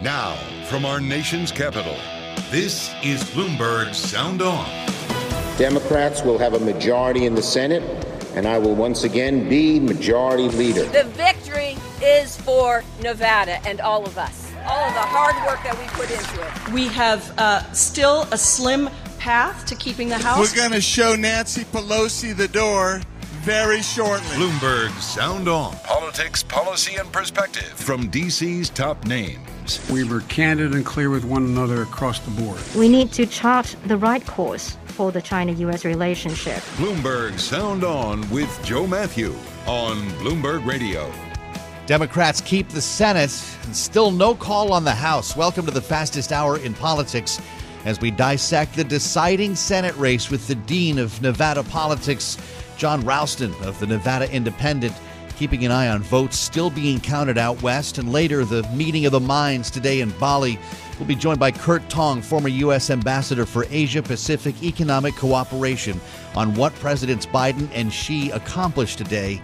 [0.00, 1.96] Now, from our nation's capital,
[2.52, 4.64] this is Bloomberg Sound On.
[5.58, 7.82] Democrats will have a majority in the Senate,
[8.36, 10.84] and I will once again be majority leader.
[10.84, 15.76] The victory is for Nevada and all of us, all of the hard work that
[15.76, 16.72] we put into it.
[16.72, 18.88] We have uh, still a slim
[19.18, 20.38] path to keeping the House.
[20.38, 23.00] We're going to show Nancy Pelosi the door
[23.40, 24.28] very shortly.
[24.36, 25.74] Bloomberg Sound On.
[25.78, 29.40] Politics, policy, and perspective from DC's top names.
[29.90, 32.60] We were candid and clear with one another across the board.
[32.74, 36.62] We need to chart the right course for the China US relationship.
[36.76, 39.34] Bloomberg Sound On with Joe Matthew
[39.66, 41.12] on Bloomberg Radio.
[41.86, 43.32] Democrats keep the Senate
[43.64, 45.36] and still no call on the House.
[45.36, 47.40] Welcome to the fastest hour in politics
[47.84, 52.36] as we dissect the deciding Senate race with the Dean of Nevada politics,
[52.76, 54.94] Jon Ralston of the Nevada Independent
[55.38, 57.98] keeping an eye on votes still being counted out west.
[57.98, 60.58] And later, the meeting of the minds today in Bali.
[60.98, 62.90] We'll be joined by Kurt Tong, former U.S.
[62.90, 66.00] Ambassador for Asia Pacific Economic Cooperation,
[66.34, 69.40] on what Presidents Biden and Xi accomplished today,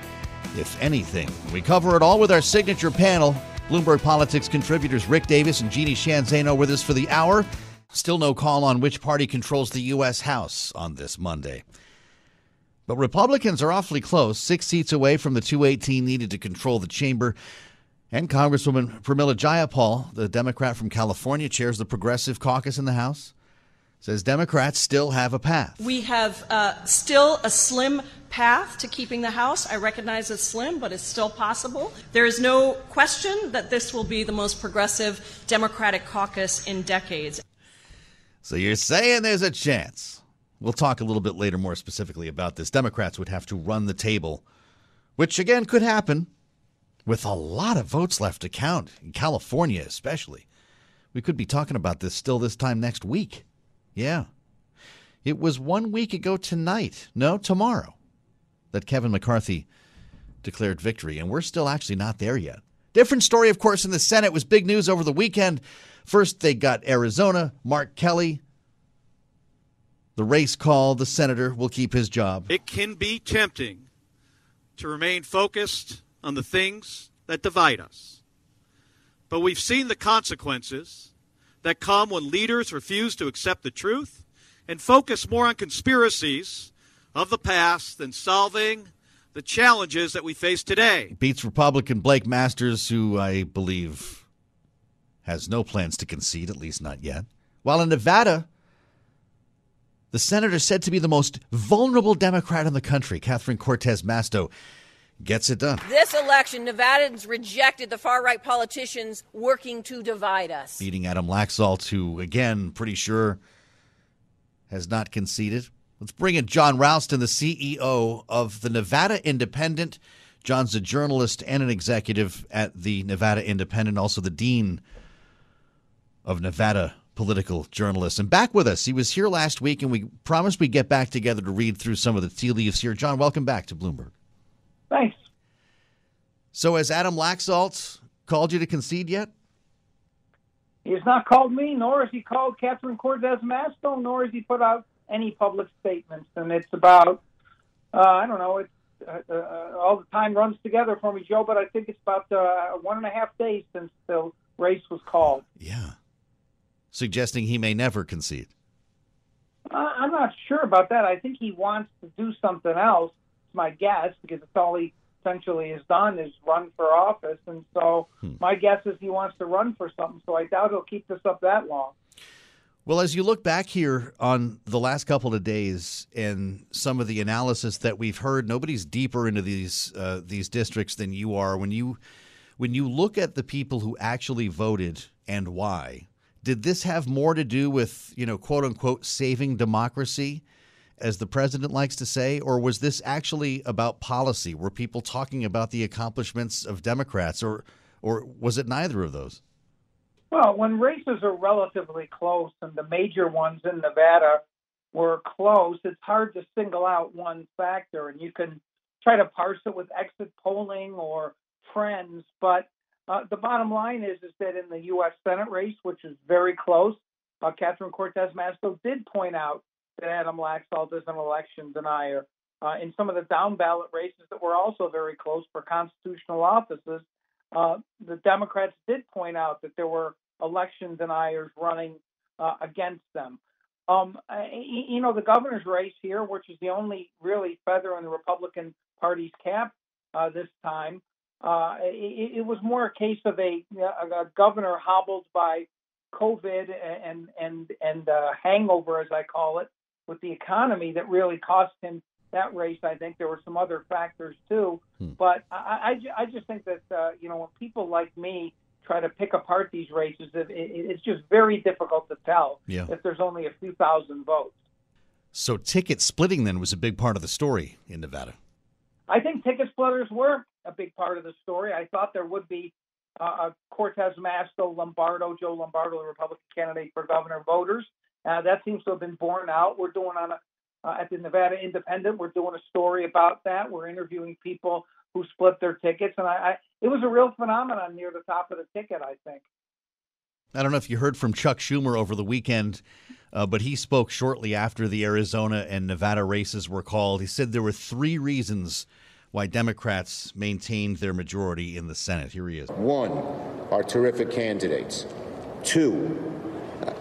[0.59, 1.31] if anything.
[1.53, 3.37] We cover it all with our signature panel.
[3.69, 7.47] Bloomberg Politics contributors Rick Davis and Jeannie Sheehan Zaino with us for the hour.
[7.92, 10.22] Still no call on which party controls the U.S.
[10.22, 11.62] House on this Monday.
[12.86, 16.86] But Republicans are awfully close, six seats away from the 218 needed to control the
[16.86, 17.34] chamber.
[18.12, 23.32] And Congresswoman Pramila Jayapal, the Democrat from California, chairs the Progressive Caucus in the House,
[24.00, 25.80] says Democrats still have a path.
[25.80, 29.66] We have uh, still a slim path to keeping the House.
[29.66, 31.92] I recognize it's slim, but it's still possible.
[32.12, 37.42] There is no question that this will be the most progressive Democratic caucus in decades.
[38.42, 40.20] So you're saying there's a chance?
[40.64, 42.70] We'll talk a little bit later more specifically about this.
[42.70, 44.47] Democrats would have to run the table,
[45.14, 46.26] which again could happen
[47.04, 50.47] with a lot of votes left to count, in California especially.
[51.12, 53.44] We could be talking about this still this time next week.
[53.92, 54.24] Yeah.
[55.22, 57.94] It was one week ago tonight, no, tomorrow,
[58.72, 59.66] that Kevin McCarthy
[60.42, 62.60] declared victory, and we're still actually not there yet.
[62.94, 65.60] Different story, of course, in the Senate was big news over the weekend.
[66.06, 68.41] First, they got Arizona, Mark Kelly,
[70.16, 72.47] the race call, the senator will keep his job.
[72.48, 73.86] It can be tempting
[74.76, 78.22] to remain focused on the things that divide us.
[79.28, 81.12] But we've seen the consequences
[81.62, 84.24] that come when leaders refuse to accept the truth
[84.69, 86.72] and focus more on conspiracies
[87.14, 88.88] of the past than solving
[89.32, 91.16] the challenges that we face today.
[91.19, 94.24] Beats Republican Blake Masters, who I believe
[95.22, 97.24] has no plans to concede, at least not yet.
[97.62, 98.47] While in Nevada,
[100.14, 104.48] the senator said to be the most vulnerable Democrat in the country, Catherine Cortez Masto,
[105.25, 105.80] gets it done.
[105.88, 110.78] This election, Nevadans rejected the far right politicians working to divide us.
[110.78, 113.41] Beating Adam Laxalt, who, again, pretty sure
[114.70, 115.69] has not conceded.
[115.98, 119.98] Let's bring in Jon Ralston, the CEO of the Nevada Independent.
[120.44, 124.80] John's a journalist and an executive at the Nevada Independent, also the dean
[126.24, 128.84] of Nevada political journalist, and back with us.
[128.84, 131.97] He was here last week, and we promised we'd get back together to read through
[131.97, 132.94] some of the tea leaves here.
[132.94, 134.10] John, welcome back to Bloomberg.
[134.88, 135.16] Thanks.
[136.53, 139.30] So, has Adam Laxalt called you to concede yet?
[140.84, 144.42] He has not called me, nor has he called Catherine Cortez Masto, nor has he
[144.42, 146.26] put out any public statements.
[146.36, 147.22] And it's about,
[147.92, 148.70] uh, I don't know, it's,
[149.08, 152.30] uh, uh, all the time runs together for me, Joe, but I think it's about
[152.30, 155.44] uh, one and a half days since the race was called.
[155.59, 155.92] Yeah
[156.94, 158.46] suggesting he may never concede?
[159.70, 161.04] I'm not sure about that.
[161.04, 163.12] I think he wants to do something else.
[163.46, 167.64] It's my guess because it's all he essentially has done is run for office, and
[167.72, 168.34] so hmm.
[168.41, 170.20] my guess is he wants to run for something.
[170.26, 171.92] So I doubt he'll keep this up that long.
[172.84, 177.06] Well, as you look back here on the last couple of days and some of
[177.06, 181.56] the analysis that we've heard, nobody's deeper into these uh, these districts than you are.
[181.56, 181.96] When you
[182.58, 186.08] when you look at the people who actually voted and why,
[186.44, 190.42] did this have more to do with, you know, quote unquote, saving democracy,
[190.98, 194.54] as the president likes to say, or was this actually about policy?
[194.54, 197.64] Were people talking about the accomplishments of Democrats, or,
[198.02, 199.42] or was it neither of those?
[200.30, 204.42] Well, when races are relatively close and the major ones in Nevada
[204.92, 208.60] were close, it's hard to single out one factor, and you can
[209.02, 211.34] try to parse it with exit polling or
[211.72, 212.24] trends.
[212.41, 212.68] But
[213.09, 215.12] uh, the bottom line is is that in the U.S.
[215.27, 216.95] Senate race, which is very close,
[217.42, 219.62] uh, Catherine Cortez Masto did point out
[220.01, 222.27] that Adam Laxalt is an election denier.
[222.62, 226.42] Uh, in some of the down ballot races that were also very close for constitutional
[226.42, 227.03] offices,
[227.54, 231.97] uh, the Democrats did point out that there were election deniers running
[232.39, 233.39] uh, against them.
[233.86, 234.18] Um,
[234.51, 238.74] you know, the governor's race here, which is the only really feather in the Republican
[238.98, 239.72] Party's cap
[240.15, 241.03] uh, this time,
[241.44, 245.66] uh, it, it, was more a case of a, a, governor hobbled by
[246.14, 246.70] COVID
[247.04, 249.68] and and and uh, hangover, as I call it,
[250.06, 252.00] with the economy that really cost him
[252.32, 252.78] that race.
[252.82, 255.10] I think there were some other factors too, hmm.
[255.18, 258.54] but I, I, I, just think that uh, you know when people like me
[258.87, 262.87] try to pick apart these races, it, it, it's just very difficult to tell yeah.
[262.88, 264.54] if there's only a few thousand votes.
[265.30, 268.32] So ticket splitting then was a big part of the story in Nevada.
[269.11, 271.73] I think ticket splitters were a big part of the story.
[271.73, 272.73] I thought there would be
[273.21, 277.85] uh, Cortez Masto, Lombardo, Joe Lombardo, the Republican candidate for governor voters.
[278.25, 279.78] Uh, that seems to have been borne out.
[279.78, 280.40] We're doing on a,
[280.85, 283.71] uh, at the Nevada Independent, we're doing a story about that.
[283.71, 287.95] We're interviewing people who split their tickets, and I, I it was a real phenomenon
[287.95, 289.00] near the top of the ticket.
[289.00, 289.43] I think.
[290.55, 292.83] I don't know if you heard from Chuck Schumer over the weekend,
[293.33, 297.21] uh, but he spoke shortly after the Arizona and Nevada races were called.
[297.21, 298.87] He said there were three reasons
[299.35, 302.31] why Democrats maintained their majority in the Senate.
[302.31, 302.69] Here he is.
[302.71, 303.11] One,
[303.73, 305.07] our terrific candidates.
[305.64, 306.16] Two,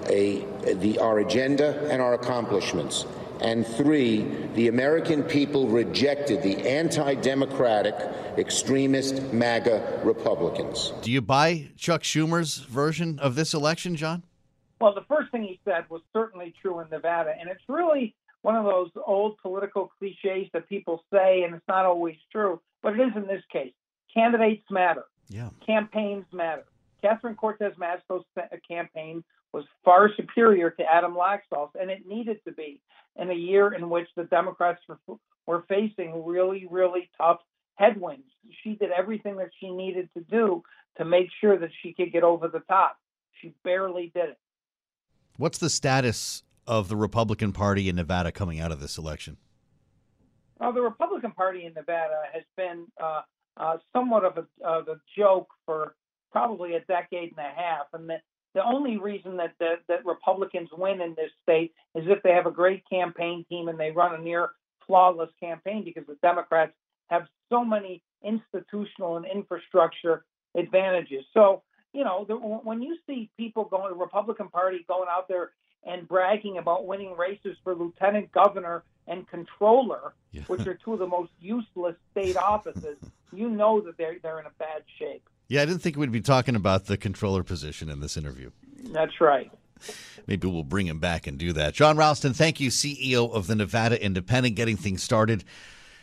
[0.09, 0.44] a,
[0.74, 3.06] the, our agenda and our accomplishments.
[3.39, 4.24] And three,
[4.56, 7.94] the American people rejected the anti democratic,
[8.39, 10.91] extremist MAGA Republicans.
[11.03, 14.24] Do you buy Chuck Schumer's version of this election, John?
[14.81, 17.36] Well, the first thing he said was certainly true in Nevada.
[17.39, 21.85] And it's really one of those old political cliches that people say, and it's not
[21.85, 23.73] always true, but it is in this case.
[24.13, 25.05] Candidates matter.
[25.29, 25.49] Yeah.
[25.65, 26.65] Campaigns matter.
[27.01, 29.23] Catherine Cortez Masto's uh, campaign
[29.53, 32.81] was far superior to Adam Laxalt's, and it needed to be
[33.15, 35.17] in a year in which the Democrats were,
[35.47, 37.39] were facing really, really tough
[37.75, 38.27] headwinds.
[38.63, 40.63] She did everything that she needed to do
[40.97, 42.97] to make sure that she could get over the top.
[43.41, 44.37] She barely did it.
[45.37, 49.38] What's the status of the Republican Party in Nevada coming out of this election?
[50.60, 53.21] Well, the Republican Party in Nevada has been uh,
[53.57, 55.95] uh, somewhat of a, of a, joke for
[56.31, 58.18] probably a decade and a half, and the,
[58.54, 62.45] the only reason that, that that Republicans win in this state is if they have
[62.45, 64.51] a great campaign team and they run a near
[64.88, 66.74] flawless campaign because the Democrats
[67.10, 70.24] have so many institutional and infrastructure
[70.56, 71.25] advantages.
[71.33, 71.63] So,
[71.94, 75.51] you know, the, when you see people going, the Republican Party going out there
[75.85, 80.44] and bragging about winning races for lieutenant governor and controller, yeah.
[80.44, 82.97] which are two of the most useless state offices,
[83.33, 85.27] you know that they're they're in a bad shape.
[85.47, 88.51] Yeah, I didn't think we'd be talking about the controller position in this interview.
[88.91, 89.51] That's right.
[90.27, 91.74] Maybe we'll bring him back and do that.
[91.74, 95.44] Jon Ralston, thank you, CEO of the Nevada Independent, getting things started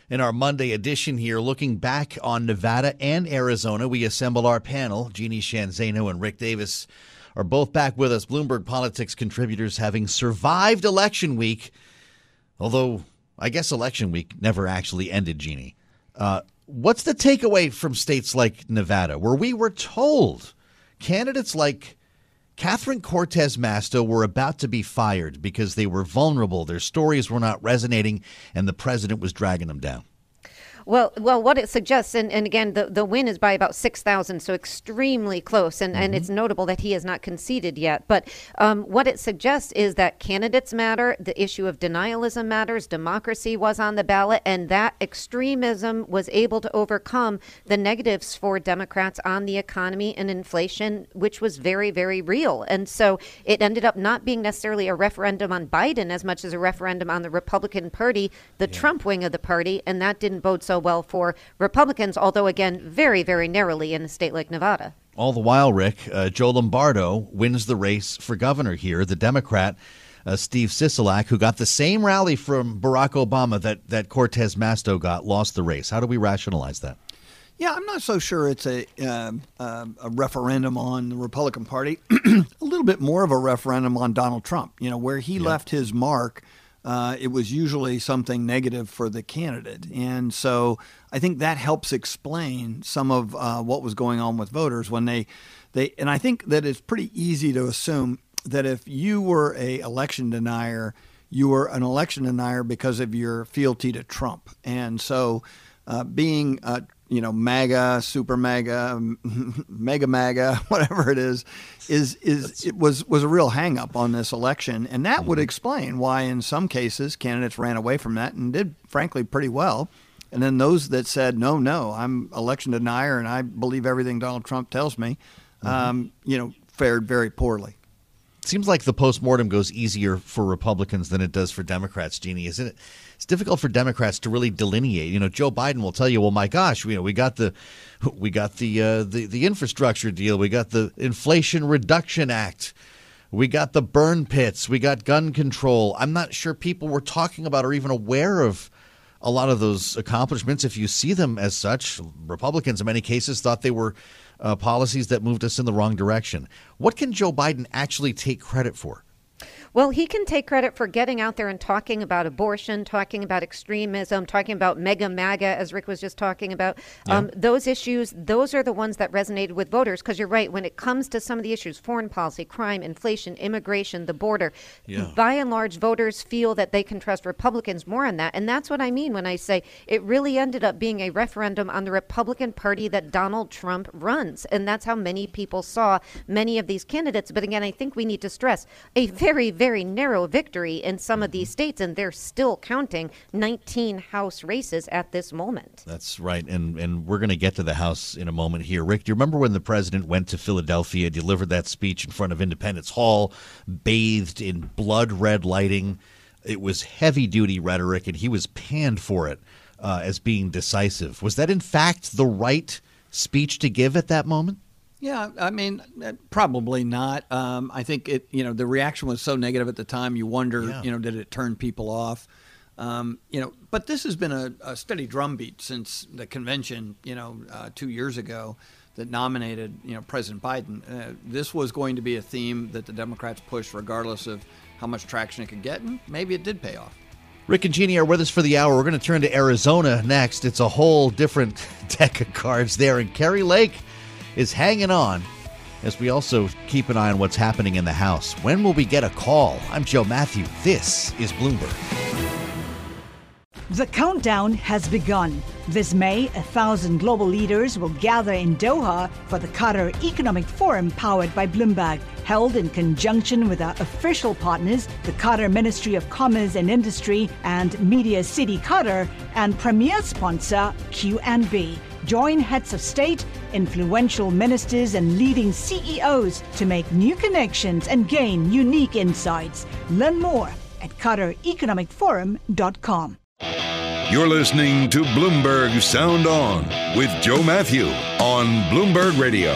[0.09, 1.39] in our Monday edition here.
[1.39, 5.09] Looking back on Nevada and Arizona, we assemble our panel.
[5.09, 6.85] Jeannie Sheehan Zaino and Rick Davis
[7.35, 8.25] are both back with us.
[8.25, 11.71] Bloomberg Politics contributors having survived election week,
[12.59, 13.03] although
[13.37, 15.75] I guess election week never actually ended, Jeannie.
[16.15, 20.53] Uh, what's the takeaway from states like Nevada, where we were told
[20.99, 21.97] candidates like
[22.55, 27.39] Catherine Cortez Masto were about to be fired because they were vulnerable, their stories were
[27.39, 30.03] not resonating, and the president was dragging them down?
[30.91, 34.41] Well, well, what it suggests, and, and again, the, the win is by about 6,000,
[34.41, 35.79] so extremely close.
[35.79, 36.03] And, mm-hmm.
[36.03, 38.03] and it's notable that he has not conceded yet.
[38.09, 43.55] But um, what it suggests is that candidates matter, the issue of denialism matters, democracy
[43.55, 49.21] was on the ballot, and that extremism was able to overcome the negatives for Democrats
[49.23, 52.63] on the economy and inflation, which was very, very real.
[52.63, 56.51] And so it ended up not being necessarily a referendum on Biden as much as
[56.51, 58.77] a referendum on the Republican Party, the yeah.
[58.77, 62.47] Trump wing of the party, and that didn't bode so so well for Republicans, although,
[62.47, 64.93] again, very, very narrowly in a state like Nevada.
[65.15, 69.75] All the while, Rick, uh, Joe Lombardo wins the race for governor here, the Democrat.
[70.25, 74.99] Uh, Steve Sisolak, who got the same rally from Barack Obama that, that Cortez Masto
[74.99, 75.89] got, lost the race.
[75.89, 76.97] How do we rationalize that?
[77.57, 81.99] Yeah, I'm not so sure it's a uh, uh, a referendum on the Republican Party.
[82.25, 84.73] a little bit more of a referendum on Donald Trump.
[84.79, 85.43] You know, where he yeah.
[85.43, 86.41] left his mark
[86.83, 89.85] uh, it was usually something negative for the candidate.
[89.93, 90.79] And so
[91.11, 95.05] I think that helps explain some of uh, what was going on with voters when
[95.05, 95.27] they,
[95.73, 99.79] they, and I think that it's pretty easy to assume that if you were a
[99.79, 100.95] election denier,
[101.29, 104.49] you were an election denier because of your fealty to Trump.
[104.63, 105.43] And so
[105.85, 106.59] uh, being
[107.11, 108.97] you know, MAGA, super MAGA,
[109.67, 111.43] mega MAGA, whatever it is,
[111.89, 115.27] is is it was was a real hangup on this election, and that mm-hmm.
[115.27, 119.49] would explain why, in some cases, candidates ran away from that and did, frankly, pretty
[119.49, 119.89] well.
[120.31, 124.45] And then those that said, "No, no, I'm election denier, and I believe everything Donald
[124.45, 125.17] Trump tells me,"
[125.61, 125.67] mm-hmm.
[125.67, 127.75] um, you know, fared very poorly.
[128.41, 132.47] It Seems like the postmortem goes easier for Republicans than it does for Democrats, Jeannie,
[132.47, 132.77] isn't it?
[133.21, 135.13] It's difficult for Democrats to really delineate.
[135.13, 137.53] You know, Joe Biden will tell you, "Well, my gosh, you know, we got the,
[138.15, 142.73] we got the uh, the the infrastructure deal, we got the Inflation Reduction Act."
[143.29, 144.67] We got the burn pits.
[144.67, 145.95] We got gun control.
[145.97, 148.69] I'm not sure people were talking about or even aware of
[149.21, 150.65] a lot of those accomplishments.
[150.65, 153.95] If you see them as such, Republicans in many cases thought they were
[154.41, 156.49] uh, policies that moved us in the wrong direction.
[156.77, 159.05] What can Joe Biden actually take credit for?
[159.73, 163.41] Well, he can take credit for getting out there and talking about abortion, talking about
[163.41, 166.77] extremism, talking about mega MAGA, as Rick was just talking about.
[167.07, 167.17] Yeah.
[167.17, 170.01] Um, those issues, those are the ones that resonated with voters.
[170.01, 173.35] Because you're right, when it comes to some of the issues foreign policy, crime, inflation,
[173.35, 174.51] immigration, the border
[174.87, 175.11] yeah.
[175.15, 178.35] by and large, voters feel that they can trust Republicans more on that.
[178.35, 181.69] And that's what I mean when I say it really ended up being a referendum
[181.69, 184.43] on the Republican Party that Donald Trump runs.
[184.45, 187.31] And that's how many people saw many of these candidates.
[187.31, 188.65] But again, I think we need to stress
[188.97, 191.51] a very, very narrow victory in some of these mm-hmm.
[191.51, 195.83] states, and they're still counting 19 House races at this moment.
[195.85, 198.83] That's right, and and we're going to get to the House in a moment here.
[198.83, 202.33] Rick, do you remember when the president went to Philadelphia, delivered that speech in front
[202.33, 203.33] of Independence Hall,
[203.83, 205.99] bathed in blood red lighting?
[206.43, 209.39] It was heavy duty rhetoric, and he was panned for it
[209.79, 211.21] uh, as being decisive.
[211.21, 214.57] Was that in fact the right speech to give at that moment?
[215.01, 217.29] Yeah, I mean, uh, probably not.
[217.31, 218.27] Um, I think it.
[218.29, 220.15] You know, the reaction was so negative at the time.
[220.15, 220.83] You wonder, yeah.
[220.83, 222.27] you know, did it turn people off?
[222.77, 226.95] Um, you know, but this has been a, a, steady drumbeat since the convention.
[227.03, 228.57] You know, uh, two years ago,
[228.95, 230.81] that nominated you know President Biden.
[230.87, 234.45] Uh, this was going to be a theme that the Democrats pushed, regardless of
[234.77, 236.95] how much traction it could get, and maybe it did pay off.
[237.47, 238.75] Rick and Jeannie are with us for the hour.
[238.75, 240.45] We're going to turn to Arizona next.
[240.45, 243.73] It's a whole different deck of cards there, and Kari Lake
[244.35, 245.21] is hanging on
[245.83, 248.33] as we also keep an eye on what's happening in the House.
[248.43, 249.57] When will we get a call?
[249.71, 250.45] I'm Joe Matthew.
[250.63, 251.71] This is Bloomberg.
[253.71, 255.41] The countdown has begun.
[255.69, 260.91] This May, a thousand global leaders will gather in Doha for the Qatar Economic Forum
[260.91, 266.55] powered by Bloomberg, held in conjunction with our official partners, the Qatar Ministry of Commerce
[266.55, 271.77] and Industry and Media City Qatar, and premier sponsor QNB.
[272.05, 278.51] Join heads of state, influential ministers, and leading CEOs to make new connections and gain
[278.51, 279.67] unique insights.
[279.91, 280.49] Learn more
[280.81, 283.17] at QatarEconomicForum.com.
[284.11, 286.65] You're listening to Bloomberg Sound On
[286.97, 287.85] with Joe Matthew
[288.19, 289.53] on Bloomberg Radio.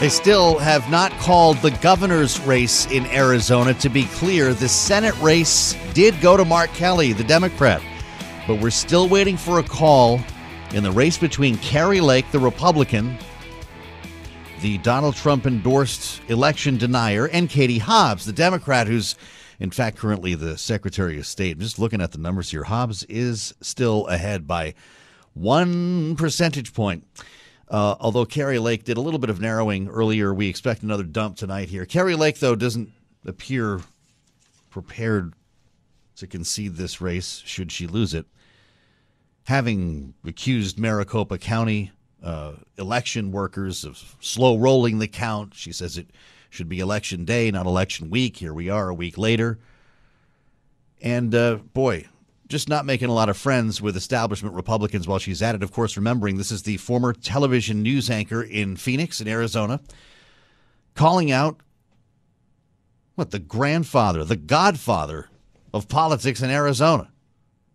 [0.00, 3.72] They still have not called the governor's race in Arizona.
[3.74, 7.80] To be clear, the Senate race did go to Mark Kelly, the Democrat
[8.46, 10.20] but we're still waiting for a call
[10.72, 13.16] in the race between Kari Lake, the Republican,
[14.60, 19.14] the Donald Trump endorsed election denier, and Katie Hobbs, the Democrat, who's
[19.60, 21.58] in fact currently the Secretary of State.
[21.58, 22.64] Just looking at the numbers here.
[22.64, 24.74] Hobbs is still ahead by
[25.32, 27.06] one percentage point.
[27.68, 31.36] Uh, although Kari Lake did a little bit of narrowing earlier, we expect another dump
[31.36, 31.86] tonight here.
[31.86, 32.90] Kari Lake, though, doesn't
[33.26, 33.80] appear
[34.70, 35.32] prepared
[36.16, 38.26] to concede this race should she lose it
[39.44, 41.92] having accused Maricopa County
[42.22, 45.54] uh, election workers of slow rolling the count.
[45.54, 46.08] She says it
[46.48, 48.38] should be election day, not election week.
[48.38, 49.58] Here we are a week later.
[51.02, 52.06] And uh, boy,
[52.48, 55.62] just not making a lot of friends with establishment Republicans while she's at it.
[55.62, 59.80] Of course, remembering this is the former television news anchor in Phoenix, in Arizona,
[60.94, 61.60] calling out
[63.16, 65.28] what the grandfather, the godfather
[65.74, 67.10] of politics in Arizona.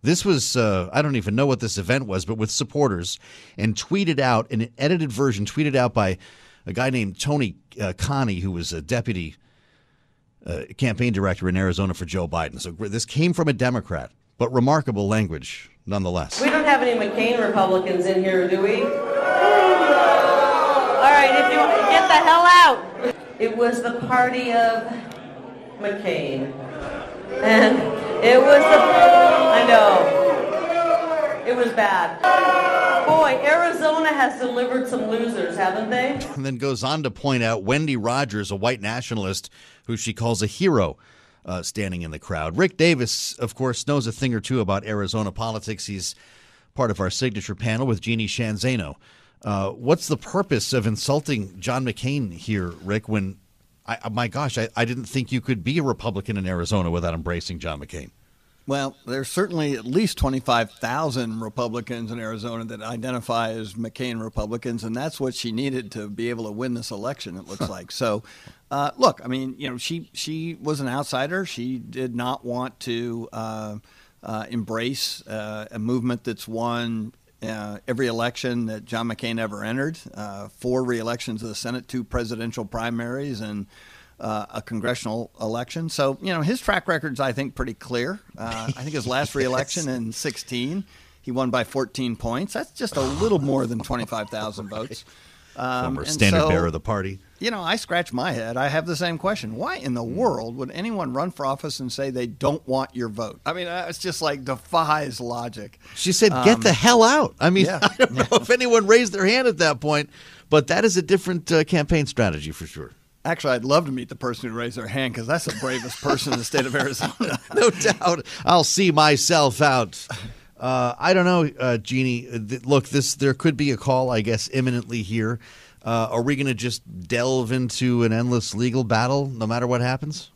[0.01, 3.19] This was, uh, I don't even know what this event was, but with supporters
[3.57, 6.17] and tweeted out, an edited version tweeted out by
[6.65, 9.35] a guy named Tony uh, Cani, who was a deputy
[10.45, 12.61] uh, campaign director in Arizona for Joe Biden.
[12.61, 16.41] So this came from a Democrat, but remarkable language nonetheless.
[16.41, 18.83] We don't have any McCain Republicans in here, do we?
[18.83, 18.89] All
[21.11, 21.57] right, if you
[21.89, 23.15] get the hell out.
[23.39, 24.89] It was the party of
[25.81, 26.53] McCain.
[27.37, 27.77] And
[28.23, 32.19] it was the, I know, it was bad.
[33.07, 36.19] Boy, Arizona has delivered some losers, haven't they?
[36.35, 39.49] And then goes on to point out Wendy Rogers, a white nationalist
[39.85, 40.97] who she calls a hero.
[41.45, 42.57] Uh, standing in the crowd.
[42.57, 45.85] Rick Davis, of course, knows a thing or two about Arizona politics.
[45.87, 46.13] He's
[46.75, 48.95] part of our signature panel with Jeannie Sheehan Zaino.
[49.43, 53.07] Uh, what's the purpose of insulting John McCain here, Rick?
[53.07, 53.37] When,
[54.03, 57.13] I, my gosh, I, I didn't think you could be a Republican in Arizona without
[57.13, 58.11] embracing John McCain.
[58.69, 64.95] Well, there's certainly at least 25,000 Republicans in Arizona that identify as McCain Republicans, and
[64.95, 67.35] that's what she needed to be able to win this election.
[67.35, 67.91] It looks like.
[67.91, 68.21] So,
[68.69, 71.45] uh, look, I mean, you know, she she was an outsider.
[71.45, 73.77] She did not want to uh,
[74.21, 77.13] uh, embrace uh, a movement that's won.
[77.41, 82.03] Uh, every election that John McCain ever entered, uh, four re-elections of the Senate, two
[82.03, 83.65] presidential primaries, and
[84.19, 85.89] uh, a congressional election.
[85.89, 88.19] So, you know, his track record's, I think, pretty clear.
[88.37, 90.83] Uh, I think his last re-election in 16,
[91.21, 92.53] he won by 14 points.
[92.53, 94.77] That's just a little more than 25,000 right.
[94.77, 95.05] votes.
[95.55, 97.19] Um, Former standard so, bearer of the party.
[97.39, 98.57] You know, I scratch my head.
[98.57, 99.55] I have the same question.
[99.55, 103.07] Why in the world would anyone run for office and say they don't want your
[103.07, 103.39] vote?
[103.45, 105.79] I mean, uh, it's just like defies logic.
[105.95, 108.87] She said, "Get um, the hell out." I mean, yeah, I don't know if anyone
[108.87, 110.09] raised their hand at that point,
[110.49, 112.91] but that is a different uh, campaign strategy for sure.
[113.25, 116.01] Actually, I'd love to meet the person who raised their hand because that's the bravest
[116.01, 117.39] person in the state of Arizona.
[117.53, 118.25] no doubt.
[118.45, 120.07] I'll see myself out.
[120.59, 122.23] Uh, I don't know, uh, Jeannie.
[122.23, 125.39] Th- look, this there could be a call, I guess, imminently here.
[125.83, 129.81] Uh, are we going to just delve into an endless legal battle no matter what
[129.81, 130.29] happens?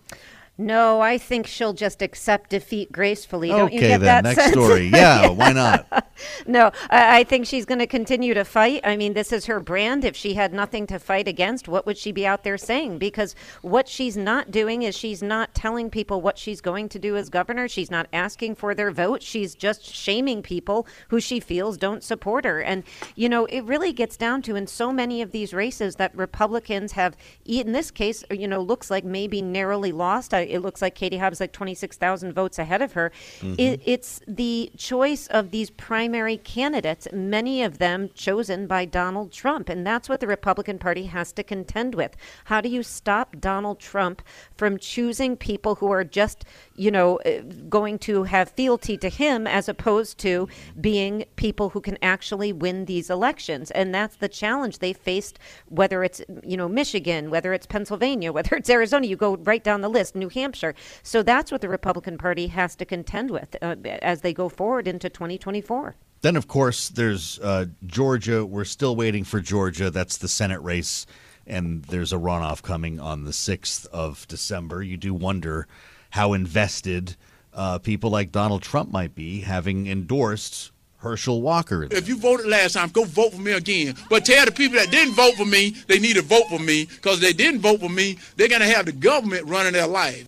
[0.56, 3.48] No, I think she'll just accept defeat gracefully.
[3.48, 4.02] Don't okay, you get then.
[4.02, 4.52] that Next sense?
[4.52, 4.86] story.
[4.86, 6.12] Yeah, why not?
[6.46, 8.82] no, I, I think she's going to continue to fight.
[8.84, 10.06] I mean, this is her brand.
[10.06, 13.00] If she had nothing to fight against, what would she be out there saying?
[13.00, 13.34] Because
[13.64, 17.30] what she's not doing is she's not telling people what she's going to do as
[17.30, 17.68] governor.
[17.68, 19.24] She's not asking for their vote.
[19.24, 22.62] She's just shaming people who she feels don't support her.
[22.62, 22.84] And,
[23.16, 26.92] you know, it really gets down to in so many of these races that Republicans
[26.92, 30.32] have, in this case, you know, looks like maybe narrowly lost.
[30.32, 33.12] I, it looks like Katie Hobbs like 26,000 votes ahead of her.
[33.40, 33.56] Mm-hmm.
[33.58, 39.70] It, it's the choice of these primary candidates, many of them chosen by Donald Trump.
[39.70, 42.16] And that's what the Republican Party has to contend with.
[42.46, 44.22] How do you stop Donald Trump
[44.56, 49.48] from choosing people who are just, you know, uh, going to have fealty to him
[49.48, 50.48] as opposed to
[50.80, 53.72] being people who can actually win these elections?
[53.72, 58.56] And that's the challenge they faced, whether it's, you know, Michigan, whether it's Pennsylvania, whether
[58.56, 60.76] it's Arizona, you go right down the list, New Hampshire.
[61.04, 64.88] So that's what the Republican Party has to contend with uh, as they go forward
[64.88, 65.96] into 2024.
[66.22, 68.46] Then, of course, there's uh, Georgia.
[68.46, 69.90] We're still waiting for Georgia.
[69.92, 71.06] That's the Senate race,
[71.46, 74.82] and there's a runoff coming on the 6th of December.
[74.82, 75.68] You do wonder
[76.12, 77.18] how invested
[77.54, 80.72] uh, people like Donald Trump might be, having endorsed
[81.04, 81.88] Herschel Walker.
[81.92, 83.96] If you voted last time, go vote for me again.
[84.10, 86.86] But tell the people that didn't vote for me, they need to vote for me
[86.86, 90.28] because they didn't vote for me, they're going to have the government running their life.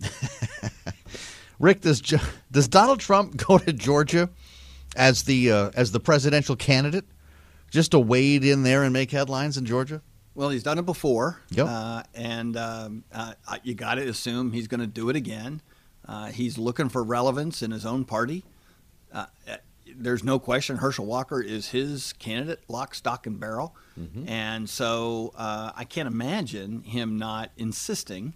[1.58, 2.00] Rick, does
[2.52, 4.30] does Donald Trump go to Georgia
[4.94, 7.04] as the uh, as the presidential candidate,
[7.70, 10.00] just to wade in there and make headlines in Georgia?
[10.36, 11.66] Well, he's done it before, yep.
[11.68, 13.32] Uh, and um, uh,
[13.64, 15.60] you got to assume he's going to do it again.
[16.06, 18.44] Uh, he's looking for relevance in his own party.
[19.98, 23.74] Uh, there's no question Herschel Walker is his candidate, lock, stock, and barrel.
[23.98, 24.28] Mm-hmm.
[24.28, 28.34] And so uh, I can't imagine him not insisting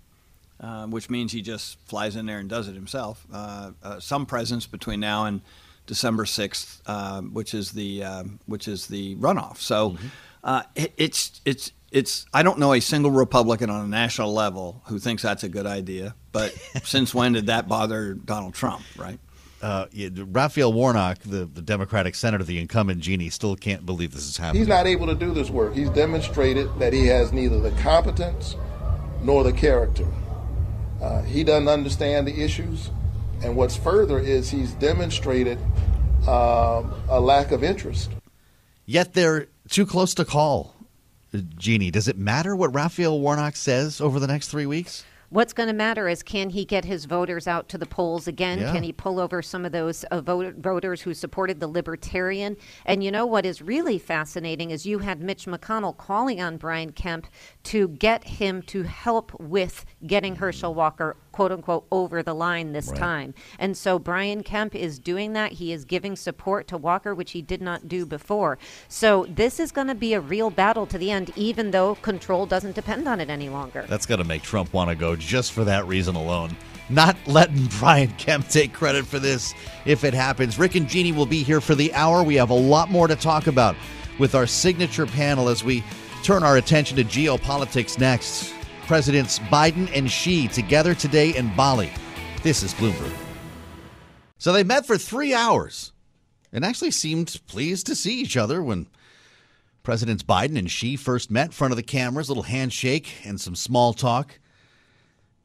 [0.62, 3.26] uh, which means he just flies in there and does it himself.
[3.32, 5.40] Uh, uh, some presence between now and
[5.86, 9.58] December sixth, um, which is the um, which is the runoff.
[9.58, 10.06] So mm-hmm.
[10.44, 14.82] Uh, it, it's it's it's I don't know a single Republican on a national level
[14.86, 16.16] who thinks that's a good idea.
[16.32, 18.82] But since when did that bother Donald Trump?
[18.96, 19.20] Right.
[19.62, 24.36] Uh, Raphael Warnock, the, the Democratic senator, the incumbent Jeannie, still can't believe this is
[24.36, 24.60] happening.
[24.60, 25.74] He's not able to do this work.
[25.74, 28.56] He's demonstrated that he has neither the competence
[29.22, 30.06] nor the character
[31.02, 32.90] uh, he doesn't understand the issues.
[33.42, 35.58] And what's further is he's demonstrated
[36.28, 38.10] uh, a lack of interest.
[38.86, 40.76] Yet they're too close to call.
[41.56, 45.04] Jeannie, does it matter what Raphael Warnock says over the next three weeks?
[45.32, 48.58] What's going to matter is can he get his voters out to the polls again?
[48.58, 48.70] Yeah.
[48.70, 52.54] Can he pull over some of those uh, vote- voters who supported the Libertarian?
[52.84, 56.92] And you know what is really fascinating is you had Mitch McConnell calling on Brian
[56.92, 57.28] Kemp
[57.62, 62.88] to get him to help with getting Herschel Walker quote unquote over the line this
[62.88, 62.98] right.
[62.98, 63.34] time.
[63.58, 65.52] And so Brian Kemp is doing that.
[65.52, 68.58] He is giving support to Walker, which he did not do before.
[68.88, 72.46] So this is going to be a real battle to the end, even though control
[72.46, 73.84] doesn't depend on it any longer.
[73.88, 76.56] That's going to make Trump want to go just for that reason alone.
[76.88, 80.58] not letting Brian Kemp take credit for this if it happens.
[80.58, 82.22] Rick and Jeannie will be here for the hour.
[82.22, 83.76] We have a lot more to talk about
[84.18, 85.82] with our signature panel as we
[86.22, 88.54] turn our attention to geopolitics next.
[88.86, 91.90] Presidents Biden and Xi together today in Bali.
[92.42, 93.12] This is Bloomberg.
[94.38, 95.92] So they met for three hours
[96.52, 98.88] and actually seemed pleased to see each other when
[99.82, 103.40] Presidents Biden and Xi first met in front of the cameras, a little handshake and
[103.40, 104.38] some small talk,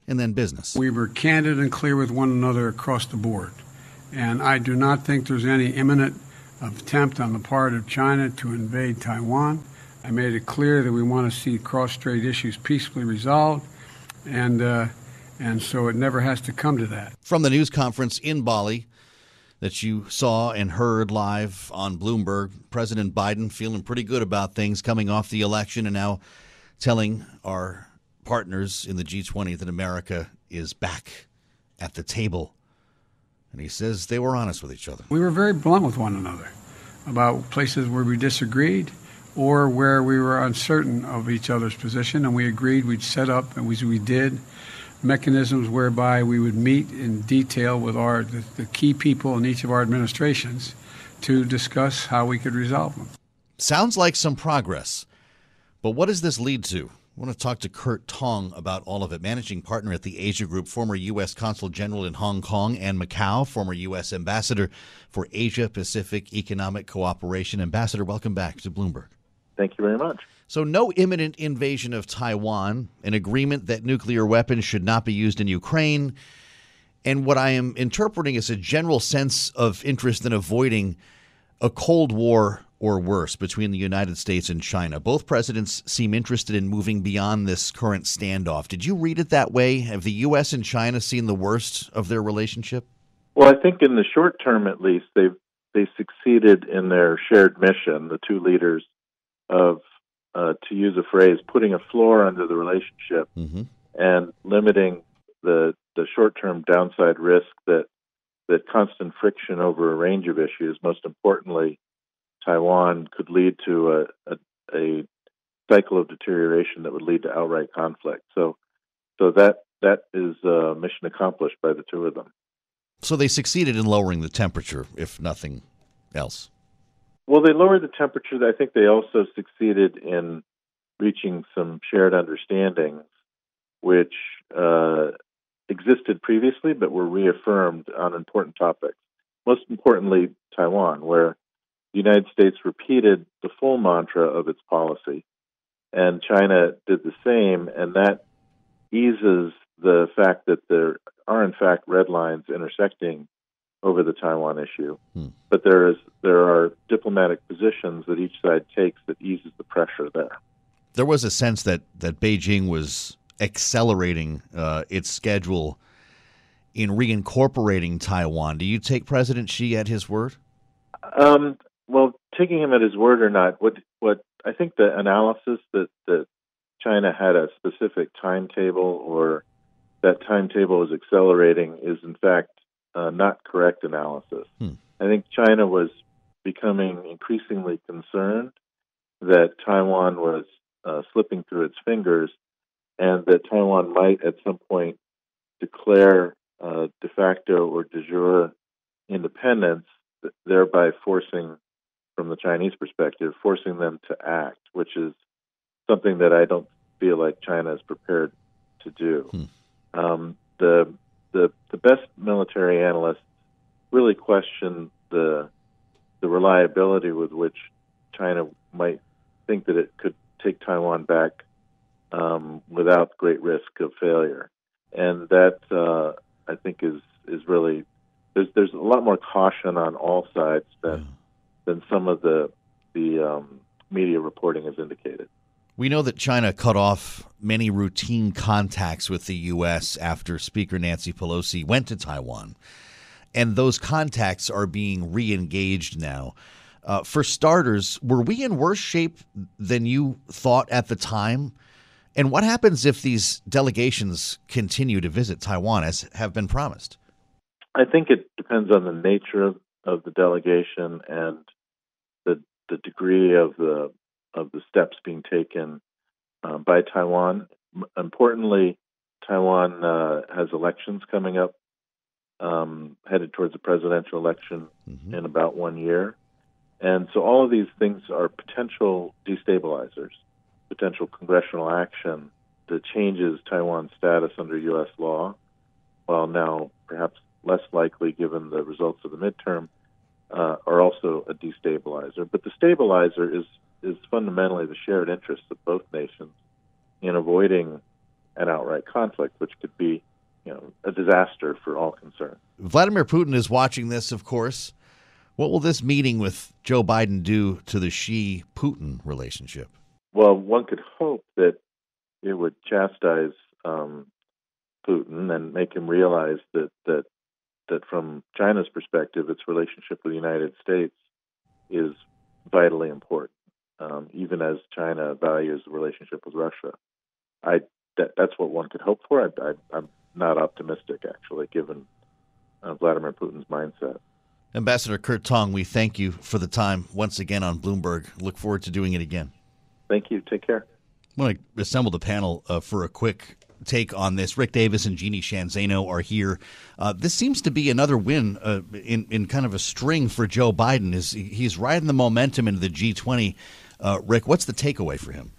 [0.08, 0.76] and then business.
[0.76, 3.54] We were candid and clear with one another across the board.
[4.13, 6.15] And I do not think there's any imminent
[6.62, 9.63] attempt on the part of China to invade Taiwan.
[10.08, 13.67] I made it clear that we want to see cross-strait issues peacefully resolved,
[14.26, 14.88] and uh,
[15.38, 17.13] and so it never has to come to that.
[17.20, 18.88] From the news conference in Bali
[19.60, 24.82] that you saw and heard live on Bloomberg, President Biden feeling pretty good about things
[24.82, 26.22] coming off the election and now
[26.80, 27.89] telling our
[28.24, 31.28] partners in the G20 that America is back
[31.82, 32.54] at the table.
[33.52, 35.04] And he says they were honest with each other.
[35.10, 36.50] We were very blunt with one another
[37.08, 38.89] about places where we disagreed
[39.38, 43.56] or where we were uncertain of each other's position, and we agreed we'd set up,
[43.56, 44.39] and we, we did,
[45.04, 49.63] mechanisms whereby we would meet in detail with our the, the key people in each
[49.63, 50.73] of our administrations
[51.21, 53.08] to discuss how we could resolve them.
[53.60, 55.06] Sounds like some progress.
[55.82, 56.89] But what does this lead to?
[56.89, 60.19] I want to talk to Kurt Tong about all of it, managing partner at the
[60.19, 61.34] Asia Group, former U.S.
[61.34, 64.13] Consul General in Hong Kong and Macau, former U.S.
[64.13, 64.69] Ambassador
[65.10, 67.60] for Asia Pacific Economic Cooperation.
[67.60, 69.08] Ambassador, welcome back to Bloomberg.
[69.58, 70.22] Thank you very much.
[70.48, 75.41] So, no imminent invasion of Taiwan, an agreement that nuclear weapons should not be used
[75.41, 76.13] in Ukraine,
[77.04, 80.96] and what I am interpreting is a general sense of interest in avoiding
[81.60, 85.00] a Cold War or worse between the United States and China.
[85.00, 88.67] Both presidents seem interested in moving beyond this current standoff.
[88.67, 89.80] Did you read it that way?
[89.80, 90.54] Have the U.S.
[90.54, 92.88] and China seen the worst of their relationship?
[93.36, 95.36] Well, I think in the short term, at least, they've
[95.74, 98.08] they succeeded in their shared mission.
[98.08, 98.84] The two leaders
[99.50, 99.82] of,
[100.36, 103.64] uh, to use a phrase, putting a floor under the relationship mm-hmm.
[103.96, 105.04] and limiting
[105.44, 107.86] the the short term downside risk that
[108.48, 111.80] that constant friction over a range of issues, most importantly,
[112.46, 114.38] Taiwan, could lead to a, a,
[114.74, 115.04] a
[115.70, 118.22] cycle of deterioration that would lead to outright conflict.
[118.34, 118.56] So,
[119.20, 122.32] so that that is uh, mission accomplished by the two of them.
[123.02, 125.62] So they succeeded in lowering the temperature, if nothing
[126.16, 126.50] else.
[127.28, 128.38] Well, they lowered the temperature.
[128.48, 130.44] I think they also succeeded in
[131.00, 133.04] reaching some shared understandings,
[133.82, 134.13] which
[134.58, 135.12] uh,
[135.70, 138.98] existed previously but were reaffirmed on important topics.
[139.46, 141.36] Most importantly, Taiwan, where
[141.94, 145.26] the United States repeated the full mantra of its policy,
[145.94, 148.26] and China did the same, and that
[148.92, 153.28] eases the fact that there are, in fact, red lines intersecting
[153.84, 154.98] over the Taiwan issue.
[155.13, 155.28] Hmm.
[155.50, 160.10] But there is there are diplomatic positions that each side takes that eases the pressure
[160.13, 160.38] there.
[160.94, 165.78] There was a sense that that Beijing was accelerating uh, its schedule
[166.74, 168.58] in reincorporating Taiwan.
[168.58, 170.36] Do you take President Xi at his word?
[171.18, 175.60] Um, well, taking him at his word or not, what what I think the analysis
[175.74, 176.26] that that
[176.82, 179.44] China had a specific timetable or
[180.02, 182.52] that timetable is accelerating is in fact
[182.98, 184.48] uh, not correct analysis.
[184.60, 184.72] Hmm.
[185.00, 185.90] I think China was
[186.44, 188.52] becoming increasingly concerned
[189.22, 190.46] that Taiwan was
[190.84, 192.32] uh, slipping through its fingers
[192.98, 194.98] and that Taiwan might at some point
[195.60, 198.54] declare uh, de facto or de jure
[199.08, 199.86] independence,
[200.46, 201.56] thereby forcing,
[202.16, 205.14] from the Chinese perspective, forcing them to act, which is
[205.88, 206.68] something that I don't
[207.00, 208.32] feel like China is prepared
[208.84, 209.30] to do.
[209.32, 210.00] Hmm.
[210.00, 210.92] Um, the
[211.32, 213.22] the the best military analysts
[213.92, 215.50] really question the
[216.22, 217.58] the reliability with which
[218.13, 219.00] China might
[219.46, 221.44] think that it could take Taiwan back
[222.12, 224.50] um, without great risk of failure,
[224.94, 226.13] and that uh,
[226.52, 227.84] I think is is really
[228.34, 231.08] there's there's a lot more caution on all sides than
[231.66, 232.52] than some of the
[232.94, 233.60] the um,
[233.92, 235.30] media reporting has indicated.
[235.78, 239.96] We know that China cut off many routine contacts with the U.S.
[239.98, 242.56] after Speaker Nancy Pelosi went to Taiwan.
[243.36, 246.34] And those contacts are being re engaged now.
[246.84, 249.20] Uh, for starters, were we in worse shape
[249.60, 251.52] than you thought at the time?
[252.16, 256.98] And what happens if these delegations continue to visit Taiwan as have been promised?
[257.76, 261.38] I think it depends on the nature of, of the delegation and
[262.26, 263.92] the the degree of the
[264.38, 265.82] of the steps being taken
[266.43, 267.47] uh, by Taiwan.
[267.97, 268.78] Importantly,
[269.28, 271.56] Taiwan uh, has elections coming up,
[272.39, 275.15] um, headed towards a presidential election Mm-hmm.
[275.15, 276.15] in about one year.
[276.80, 280.12] And so all of these things are potential destabilizers,
[280.69, 282.32] potential congressional action
[282.69, 284.88] that changes Taiwan's status under U.S.
[284.97, 285.36] law,
[286.06, 289.67] while now perhaps less likely given the results of the midterm,
[290.32, 292.28] uh, are also a destabilizer.
[292.30, 293.46] But the stabilizer is,
[293.82, 296.34] is fundamentally the shared interests of both nations
[297.02, 297.80] in avoiding
[298.36, 300.04] an outright conflict, which could be
[300.46, 302.38] you know, a disaster for all concerned.
[302.60, 304.74] Vladimir Putin is watching this, of course.
[305.36, 309.70] What will this meeting with Joe Biden do to the Xi Putin relationship?
[310.13, 311.58] Well, one could hope that
[312.24, 314.08] it would chastise um,
[314.88, 317.04] Putin and make him realize that, that
[317.70, 320.96] that from China's perspective, its relationship with the United States
[321.70, 321.92] is
[322.52, 323.32] vitally important,
[323.80, 326.74] um, even as China values the relationship with Russia.
[327.44, 327.60] I
[327.98, 329.22] that, that's what one could hope for.
[329.22, 331.86] I, I, I'm not optimistic, actually, given
[332.64, 333.98] uh, Vladimir Putin's mindset.
[334.56, 338.08] Ambassador Kurt Tong, we thank you for the time once again on Bloomberg.
[338.22, 339.32] Look forward to doing it again.
[339.90, 340.22] Thank you.
[340.22, 340.66] Take care.
[341.18, 344.38] I want to assemble the panel uh, for a quick take on this.
[344.38, 346.39] Rick Davis and Jeannie Sheehan Zaino are here.
[346.78, 350.28] Uh, this seems to be another win uh, in in kind of a string for
[350.28, 350.93] Joe Biden.
[350.93, 353.36] Is he's riding the momentum into the G20?
[353.80, 355.32] Uh, Rick, what's the takeaway for him?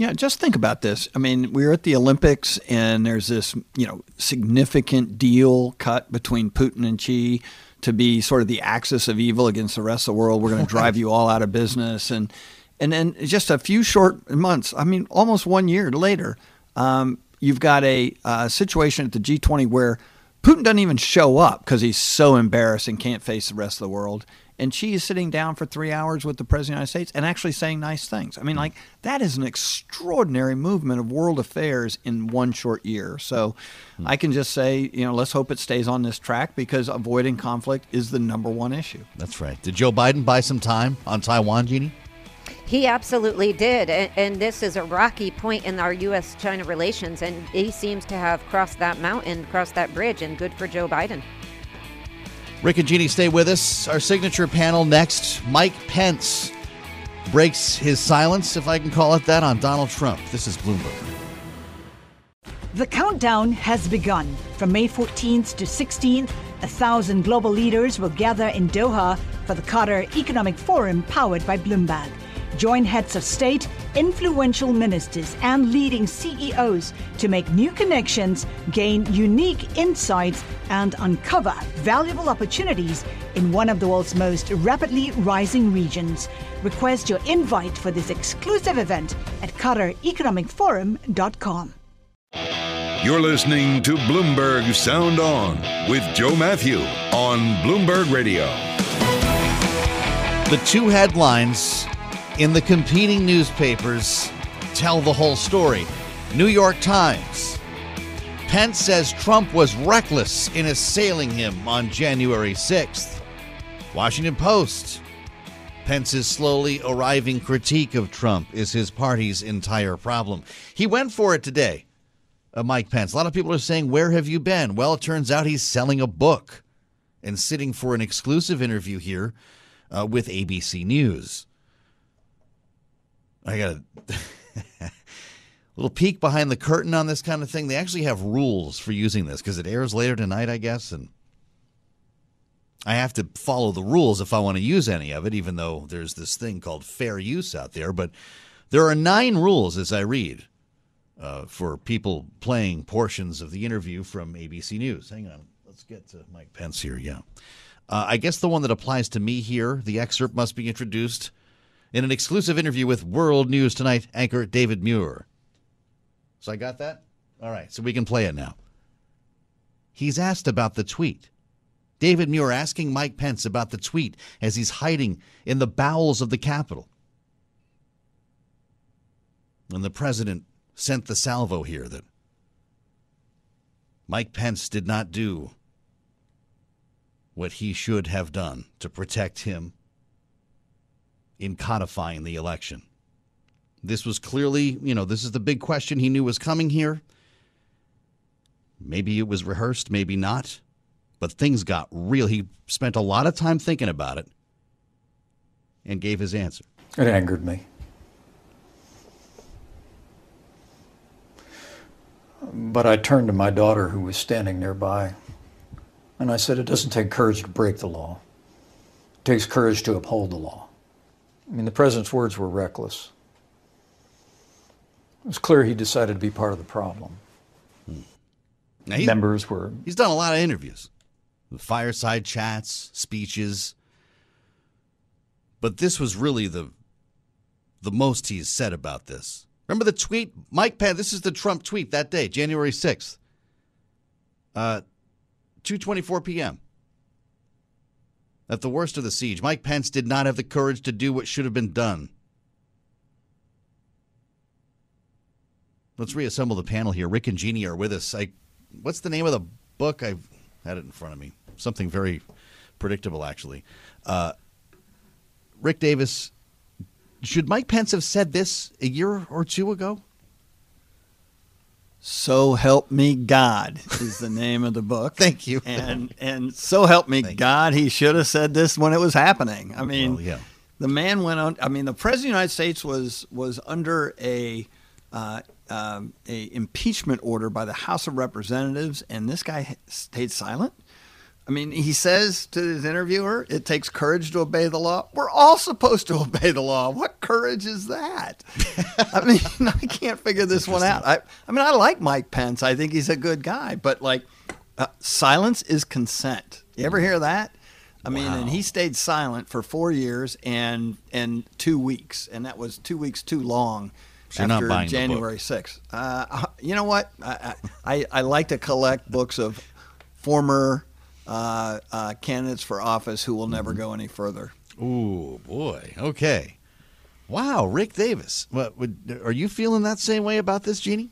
[0.00, 1.10] Yeah, just think about this.
[1.14, 6.50] I mean, we're at the Olympics, and there's this, you know, significant deal cut between
[6.50, 7.42] Putin and Xi
[7.82, 10.42] to be sort of the axis of evil against the rest of the world.
[10.42, 12.32] We're going to drive you all out of business, and
[12.80, 14.72] and then just a few short months.
[14.74, 16.38] I mean, almost one year later,
[16.76, 19.98] um, you've got a uh, situation at the G20 where
[20.42, 23.84] Putin doesn't even show up because he's so embarrassed and can't face the rest of
[23.84, 24.24] the world.
[24.58, 27.12] And Xi is sitting down for three hours with the President of the United States
[27.14, 28.36] and actually saying nice things.
[28.36, 33.16] I mean, like, that is an extraordinary movement of world affairs in one short year.
[33.16, 33.54] So
[34.04, 37.38] I can just say, you know, let's hope it stays on this track because avoiding
[37.38, 39.02] conflict is the number one issue.
[39.16, 39.60] That's right.
[39.62, 41.92] Did Joe Biden buy some time on Taiwan, Jeannie?
[42.70, 43.90] He absolutely did.
[43.90, 46.36] And, and this is a rocky point in our U.S.
[46.38, 47.20] China relations.
[47.20, 50.86] And he seems to have crossed that mountain, crossed that bridge, and good for Joe
[50.86, 51.20] Biden.
[52.62, 53.88] Rick and Jeannie, stay with us.
[53.88, 55.44] Our signature panel next.
[55.48, 56.52] Mike Pence
[57.32, 60.20] breaks his silence, if I can call it that, on Donald Trump.
[60.30, 60.94] This is Bloomberg.
[62.74, 64.32] The countdown has begun.
[64.58, 66.30] From May 14th to 16th,
[66.62, 71.58] a thousand global leaders will gather in Doha for the Qatar Economic Forum powered by
[71.58, 72.08] Bloomberg.
[72.60, 79.78] Join heads of state, influential ministers, and leading CEOs to make new connections, gain unique
[79.78, 83.02] insights, and uncover valuable opportunities
[83.34, 86.28] in one of the world's most rapidly rising regions.
[86.62, 91.74] Request your invite for this exclusive event at QatarEconomicForum.com.
[93.02, 95.56] You're listening to Bloomberg Sound On
[95.88, 96.80] with Joe Matthew
[97.14, 98.44] on Bloomberg Radio.
[100.50, 101.86] The two headlines
[102.40, 104.30] in the competing newspapers
[104.74, 105.86] tell the whole story.
[106.34, 107.58] New York Times.
[108.48, 113.20] Pence says Trump was reckless in assailing him on January 6th.
[113.94, 115.02] Washington Post.
[115.84, 120.42] Pence's slowly arriving critique of Trump is his party's entire problem.
[120.74, 121.84] He went for it today.
[122.54, 123.12] Uh, Mike Pence.
[123.12, 124.76] A lot of people are saying, Where have you been?
[124.76, 126.62] Well, it turns out he's selling a book
[127.22, 129.34] and sitting for an exclusive interview here
[129.90, 131.46] uh, with ABC News.
[133.44, 133.82] I got a
[135.76, 137.68] little peek behind the curtain on this kind of thing.
[137.68, 141.08] They actually have rules for using this because it airs later tonight, I guess, and
[142.86, 145.56] I have to follow the rules if I want to use any of it, even
[145.56, 147.92] though there's this thing called fair use out there.
[147.92, 148.10] But
[148.70, 150.46] there are nine rules as I read
[151.20, 155.10] uh, for people playing portions of the interview from ABC News.
[155.10, 155.46] Hang on.
[155.66, 156.96] Let's get to Mike Pence here.
[156.96, 157.20] Yeah.
[157.88, 161.30] Uh, I guess the one that applies to me here, the excerpt must be introduced
[161.92, 165.26] in an exclusive interview with World News Tonight anchor David Muir.
[166.38, 167.04] So I got that?
[167.42, 168.54] All right, so we can play it now.
[169.92, 171.30] He's asked about the tweet.
[171.98, 176.30] David Muir asking Mike Pence about the tweet as he's hiding in the bowels of
[176.30, 176.88] the Capitol.
[179.72, 182.04] And the president sent the salvo here that
[184.08, 185.50] Mike Pence did not do
[187.34, 189.74] what he should have done to protect him
[191.40, 192.82] in codifying the election.
[193.82, 197.00] This was clearly, you know, this is the big question he knew was coming here.
[198.78, 200.60] Maybe it was rehearsed, maybe not.
[201.18, 202.26] But things got real.
[202.26, 204.28] He spent a lot of time thinking about it
[205.84, 206.64] and gave his answer.
[206.96, 207.66] It angered me.
[212.52, 215.14] But I turned to my daughter, who was standing nearby,
[216.18, 218.18] and I said, It doesn't take courage to break the law,
[219.14, 220.69] it takes courage to uphold the law.
[221.50, 223.10] I mean, the president's words were reckless.
[225.24, 227.16] It was clear he decided to be part of the problem.
[228.86, 230.88] Now, he's- Members were He's done a lot of interviews,
[231.58, 233.74] fireside chats, speeches.
[235.60, 236.70] But this was really the
[237.82, 239.46] the most he's said about this.
[239.66, 240.96] Remember the tweet, Mike Pence.
[240.98, 243.18] This is the Trump tweet that day, January sixth,
[244.54, 244.80] uh,
[245.62, 246.60] two twenty four p.m.
[248.50, 251.12] At the worst of the siege, Mike Pence did not have the courage to do
[251.12, 252.08] what should have been done.
[255.96, 257.08] Let's reassemble the panel here.
[257.08, 258.12] Rick and Jeannie are with us.
[258.12, 258.30] I,
[258.82, 259.46] what's the name of the
[259.78, 260.02] book?
[260.02, 260.26] I've
[260.64, 261.30] had it in front of me.
[261.56, 262.22] Something very
[262.80, 263.62] predictable, actually.
[264.04, 264.32] Uh,
[265.62, 266.32] Rick Davis,
[267.22, 270.02] should Mike Pence have said this a year or two ago?
[272.00, 275.14] So help me God is the name of the book.
[275.16, 275.60] Thank you.
[275.66, 279.74] And and so help me God, he should have said this when it was happening.
[279.76, 280.38] I mean, Well, yeah.
[280.78, 281.56] the man went on.
[281.60, 284.66] I mean, the president of the United States was was under a
[285.12, 290.72] uh, um, a impeachment order by the House of Representatives, and this guy stayed silent.
[291.48, 295.30] I mean, he says to his interviewer, "It takes courage to obey the law." We're
[295.30, 296.90] all supposed to obey the law.
[296.90, 298.44] What courage is that?
[299.12, 301.04] I mean, I can't figure this one out.
[301.06, 302.62] I, I mean, I like Mike Pence.
[302.62, 304.22] I think he's a good guy, but like,
[304.78, 306.62] uh, silence is consent.
[306.76, 307.54] You ever hear that?
[308.04, 312.56] I mean, and he stayed silent for four years and and two weeks, and that
[312.56, 313.90] was two weeks too long.
[314.30, 314.86] So after.
[314.86, 315.80] January sixth.
[315.90, 317.12] Uh, you know what?
[317.22, 319.62] I, I I like to collect books of
[320.14, 320.86] former
[321.30, 324.52] uh, uh, candidates for office who will never go any further.
[324.82, 325.94] Ooh, boy.
[325.96, 326.56] Okay.
[327.28, 328.48] Wow, Rick Davis.
[328.50, 331.10] What, would, are you feeling that same way about this, Jeannie?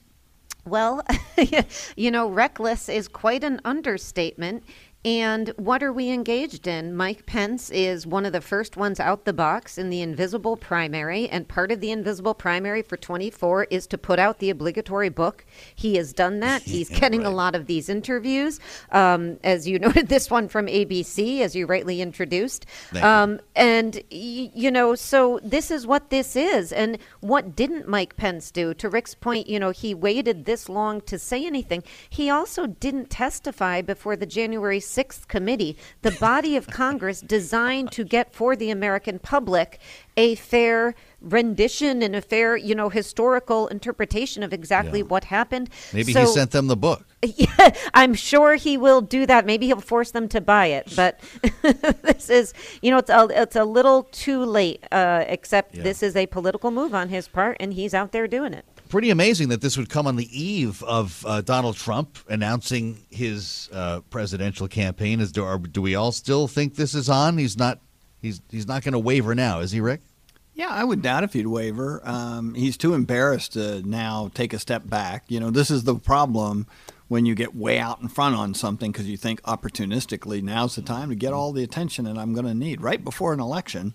[0.67, 1.07] Well,
[1.97, 4.65] you know, reckless is quite an understatement.
[5.09, 6.95] And what are we engaged in?
[6.95, 11.31] Mike Pence is one of the first ones out the box in the invisible primary.
[11.31, 15.47] And part of the invisible primary for 24 is to put out the obligatory book.
[15.75, 16.61] He has done that.
[16.75, 18.61] He's getting a lot of these interviews.
[18.93, 22.67] Um, as you noted, this one from ABC, as you rightly introduced.
[23.01, 26.71] Um, and, y- you know, so this is what this is.
[26.71, 28.75] And what didn't Mike Pence do?
[28.75, 31.83] To Rick's point, you know, he waited this long to say anything.
[32.11, 38.05] He also didn't testify before the January 6th committee, the body of Congress designed to
[38.05, 39.79] get for the American public
[40.17, 45.71] a fair rendition and a fair, you know, historical interpretation of exactly what happened.
[45.93, 47.05] Maybe So- he sent them the book.
[47.23, 49.45] yeah, I'm sure he will do that.
[49.45, 50.93] Maybe he'll force them to buy it.
[50.95, 51.19] But
[52.03, 54.85] this is, you know, it's a, it's a little too late.
[54.93, 55.83] Uh, except Yeah.
[55.83, 58.65] this is a political move on his part, and he's out there doing it.
[58.89, 63.69] Pretty amazing that this would come on the eve of uh, Donald Trump announcing his
[63.73, 65.21] uh, presidential campaign.
[65.21, 67.37] Is do, are, do we all still think this is on?
[67.37, 67.81] He's not.
[68.23, 70.01] He's he's not going to waver now, is he, Rick?
[70.55, 72.01] Yeah, I would doubt if he'd waver.
[72.03, 75.25] Um, he's too embarrassed to now take a step back.
[75.29, 76.67] You know, this is the problem
[77.07, 80.83] when you get way out in front on something because you think opportunistically now's the
[80.83, 83.95] time to get all the attention that I'm going to need right before an election,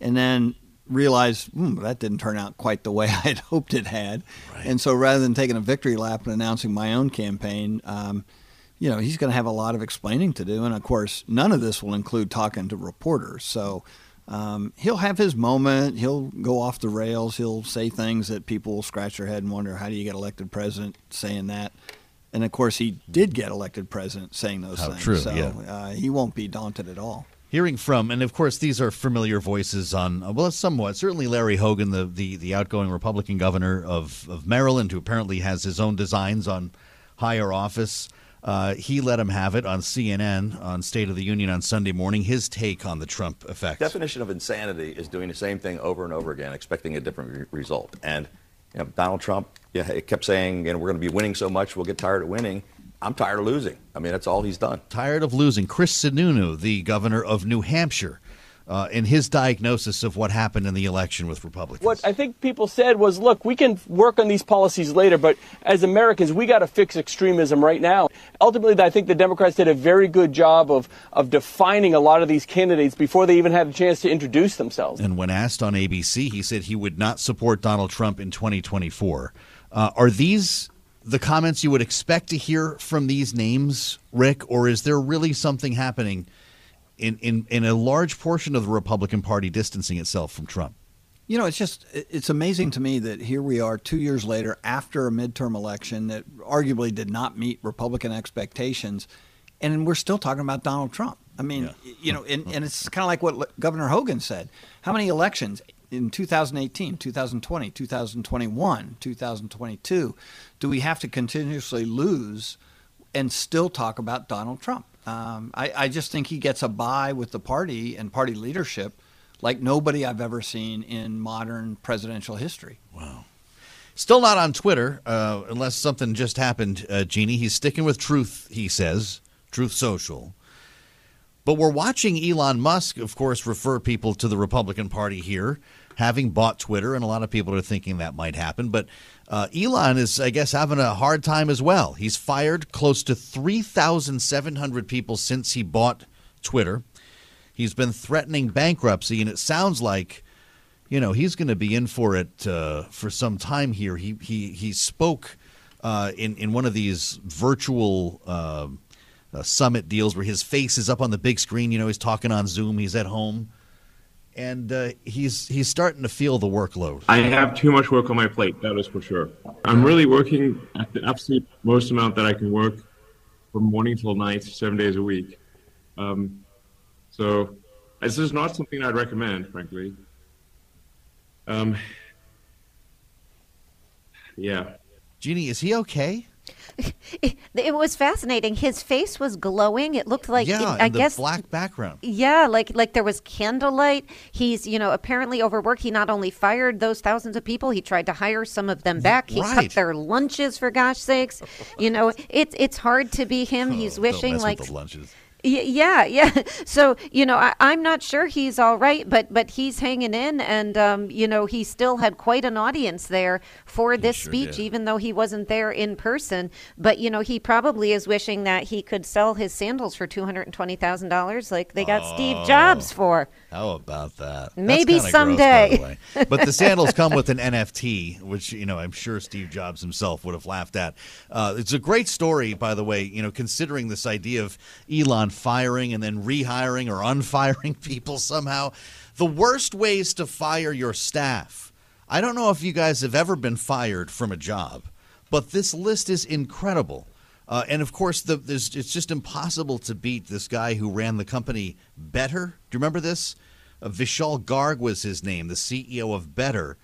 [0.00, 0.54] and then
[0.88, 4.22] realize hmm, that didn't turn out quite the way I had hoped it had.
[4.64, 8.24] And so rather than taking a victory lap and announcing my own campaign, um,
[8.78, 10.64] you know, he's going to have a lot of explaining to do.
[10.64, 13.44] And of course, none of this will include talking to reporters.
[13.44, 13.84] So
[14.28, 15.98] um, he'll have his moment.
[15.98, 17.36] He'll go off the rails.
[17.36, 20.14] He'll say things that people will scratch their head and wonder, how do you get
[20.14, 21.72] elected president saying that?
[22.32, 25.02] And of course, he did get elected president saying those How things.
[25.02, 25.72] true, so yeah.
[25.72, 27.26] uh, he won't be daunted at all.
[27.48, 30.96] Hearing from, and of course, these are familiar voices on, well, somewhat.
[30.96, 35.62] Certainly Larry Hogan, the, the, the outgoing Republican governor of, of Maryland, who apparently has
[35.62, 36.72] his own designs on
[37.16, 38.08] higher office.
[38.42, 41.92] Uh, he let him have it on CNN on State of the Union on Sunday
[41.92, 43.80] morning, his take on the Trump effect.
[43.80, 47.36] Definition of insanity is doing the same thing over and over again, expecting a different
[47.36, 47.94] re- result.
[48.02, 48.28] And
[48.74, 51.48] you know, Donald Trump, yeah, kept saying, you know, we're going to be winning so
[51.48, 52.62] much, we'll get tired of winning.
[53.02, 53.76] I'm tired of losing.
[53.94, 54.80] I mean, that's all he's done.
[54.88, 55.66] Tired of losing.
[55.66, 58.20] Chris Sununu, the governor of New Hampshire,
[58.68, 61.84] uh, in his diagnosis of what happened in the election with Republicans.
[61.84, 65.36] What I think people said was, look, we can work on these policies later, but
[65.62, 68.08] as Americans, we got to fix extremism right now.
[68.40, 72.22] Ultimately, I think the Democrats did a very good job of, of defining a lot
[72.22, 75.00] of these candidates before they even had a chance to introduce themselves.
[75.00, 79.32] And when asked on ABC, he said he would not support Donald Trump in 2024.
[79.70, 80.70] Uh, are these
[81.06, 85.32] the comments you would expect to hear from these names, Rick, or is there really
[85.32, 86.26] something happening
[86.98, 90.74] in, in, in a large portion of the Republican Party distancing itself from Trump?
[91.28, 94.58] You know, it's just it's amazing to me that here we are 2 years later
[94.62, 99.08] after a midterm election that arguably did not meet Republican expectations
[99.60, 101.18] and we're still talking about Donald Trump.
[101.38, 101.92] I mean, yeah.
[102.00, 104.48] you know, and, and it's kind of like what Governor Hogan said.
[104.82, 110.14] How many elections in 2018, 2020, 2021, 2022
[110.58, 112.56] do we have to continuously lose
[113.14, 114.86] and still talk about Donald Trump?
[115.06, 119.00] Um, I, I just think he gets a bye with the party and party leadership
[119.40, 122.78] like nobody I've ever seen in modern presidential history.
[122.94, 123.24] Wow.
[123.94, 127.36] Still not on Twitter, uh, unless something just happened, uh, Jeannie.
[127.36, 129.20] He's sticking with truth, he says,
[129.50, 130.34] Truth Social.
[131.46, 135.60] But we're watching Elon Musk, of course, refer people to the Republican Party here,
[135.94, 138.70] having bought Twitter, and a lot of people are thinking that might happen.
[138.70, 138.88] But
[139.28, 141.92] uh, Elon is, I guess, having a hard time as well.
[141.92, 146.06] He's fired close to 3,700 people since he bought
[146.42, 146.82] Twitter.
[147.52, 150.24] He's been threatening bankruptcy, and it sounds like,
[150.88, 153.96] you know, he's going to be in for it uh, for some time here.
[153.96, 155.36] He he he spoke
[155.84, 158.66] uh, in in one of these virtual uh,
[159.36, 161.70] uh, summit deals where his face is up on the big screen.
[161.70, 162.78] You know, he's talking on Zoom.
[162.78, 163.50] He's at home,
[164.34, 167.04] and uh, he's he's starting to feel the workload.
[167.08, 168.60] I have too much work on my plate.
[168.62, 169.30] That is for sure.
[169.64, 172.76] I'm really working at the absolute most amount that I can work
[173.52, 175.38] from morning till night, seven days a week.
[175.98, 176.44] Um,
[177.10, 177.56] so
[178.00, 179.94] this is not something I'd recommend, frankly.
[181.46, 181.76] Um,
[184.36, 184.74] yeah.
[185.20, 186.26] Jeannie, is he okay?
[187.54, 188.54] It, was fascinating.
[188.54, 189.94] His face was glowing.
[189.94, 191.98] It looked like yeah, it, I guess black background.
[192.02, 194.04] Yeah, like like there was candlelight.
[194.30, 195.82] He's you know apparently overworked.
[195.82, 199.00] He not only fired those thousands of people, he tried to hire some of them
[199.00, 199.30] back.
[199.30, 199.54] He right.
[199.54, 201.42] cut their lunches for gosh sakes.
[201.78, 203.56] You know, it's it's hard to be him.
[203.76, 205.12] Oh, He's wishing like lunches
[205.46, 206.30] yeah, yeah.
[206.64, 210.40] So you know, I, am not sure he's all right, but but he's hanging in,
[210.40, 214.56] and um, you know, he still had quite an audience there for this sure speech,
[214.56, 214.60] did.
[214.60, 216.50] even though he wasn't there in person.
[216.76, 220.24] But you know, he probably is wishing that he could sell his sandals for two
[220.24, 223.28] hundred and twenty thousand dollars, like they got oh, Steve Jobs for.
[223.50, 224.56] How about that?
[224.56, 225.78] Maybe someday.
[225.78, 229.50] Gross, the but the sandals come with an NFT, which you know I'm sure Steve
[229.50, 230.94] Jobs himself would have laughed at.
[231.30, 233.02] Uh, it's a great story, by the way.
[233.02, 234.58] You know, considering this idea of
[234.90, 238.72] Elon firing and then rehiring or unfiring people somehow.
[239.16, 241.72] The worst ways to fire your staff.
[242.08, 244.84] I don't know if you guys have ever been fired from a job,
[245.30, 247.08] but this list is incredible.
[247.48, 251.24] Uh, and of course, the, it's just impossible to beat this guy who ran the
[251.24, 252.58] company Better.
[252.70, 253.36] Do you remember this?
[253.80, 256.76] Uh, Vishal Garg was his name, the CEO of Better.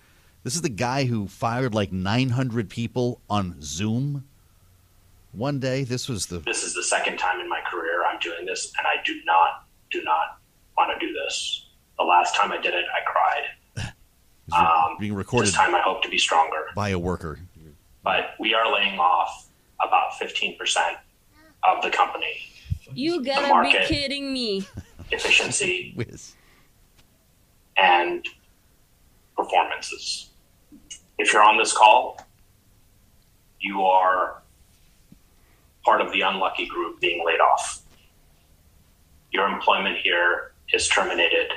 [0.43, 4.25] This is the guy who fired like 900 people on Zoom.
[5.31, 6.39] One day, this was the.
[6.39, 7.82] This is the second time in my career
[8.23, 10.39] doing this, and I do not, do not
[10.77, 11.67] want to do this.
[11.97, 13.93] The last time I did it, I cried.
[14.51, 15.47] Um, being recorded.
[15.47, 16.67] This time, I hope to be stronger.
[16.75, 17.39] By a worker.
[18.03, 19.47] But we are laying off
[19.81, 20.57] about 15%
[21.63, 22.35] of the company.
[22.93, 24.67] You gotta be kidding me.
[25.11, 25.95] Efficiency
[27.77, 28.27] and
[29.35, 30.29] performances.
[31.17, 32.19] If you're on this call,
[33.59, 34.41] you are
[35.83, 37.82] part of the unlucky group being laid off.
[39.33, 41.51] Your employment here is terminated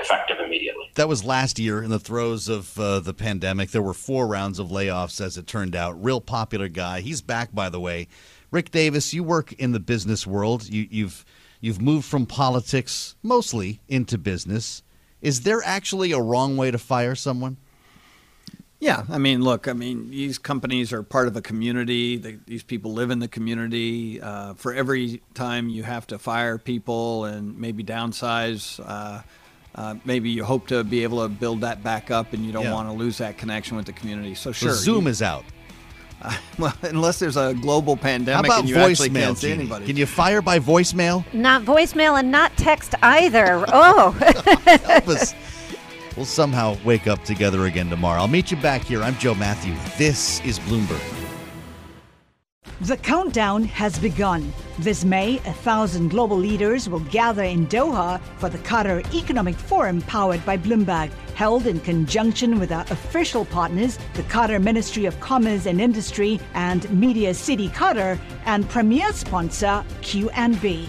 [0.00, 0.90] effective immediately.
[0.94, 3.70] That was last year in the throes of uh, the pandemic.
[3.70, 6.02] There were four rounds of layoffs, as it turned out.
[6.02, 7.00] Real popular guy.
[7.00, 8.08] He's back, by the way.
[8.50, 10.68] Rick Davis, you work in the business world.
[10.68, 11.24] You, you've
[11.60, 14.82] you've moved from politics mostly into business.
[15.20, 17.58] Is there actually a wrong way to fire someone?
[18.80, 22.16] Yeah, I mean, look, I mean, these companies are part of a community.
[22.16, 24.20] They, these people live in the community.
[24.20, 29.22] Uh, for every time you have to fire people and maybe downsize, uh,
[29.74, 32.64] uh, maybe you hope to be able to build that back up, and you don't
[32.64, 32.72] yeah.
[32.72, 34.34] want to lose that connection with the community.
[34.36, 35.44] So sure, Zoom you, is out.
[36.58, 39.86] well, unless there's a global pandemic How about and you voicemail, actually can't see anybody.
[39.86, 41.24] Can you fire by voicemail?
[41.32, 43.64] Not voicemail and not text either.
[43.68, 45.34] Oh, help us.
[46.18, 48.22] We'll somehow wake up together again tomorrow.
[48.22, 49.04] I'll meet you back here.
[49.04, 49.76] I'm Joe Mathieu.
[49.98, 51.00] This is Bloomberg.
[52.80, 54.52] The countdown has begun.
[54.80, 60.02] This May, a thousand global leaders will gather in Doha for the Qatar Economic Forum
[60.02, 65.66] powered by Bloomberg, held in conjunction with our official partners, the Qatar Ministry of Commerce
[65.66, 70.88] and Industry and Media City Qatar, and premier sponsor QNB.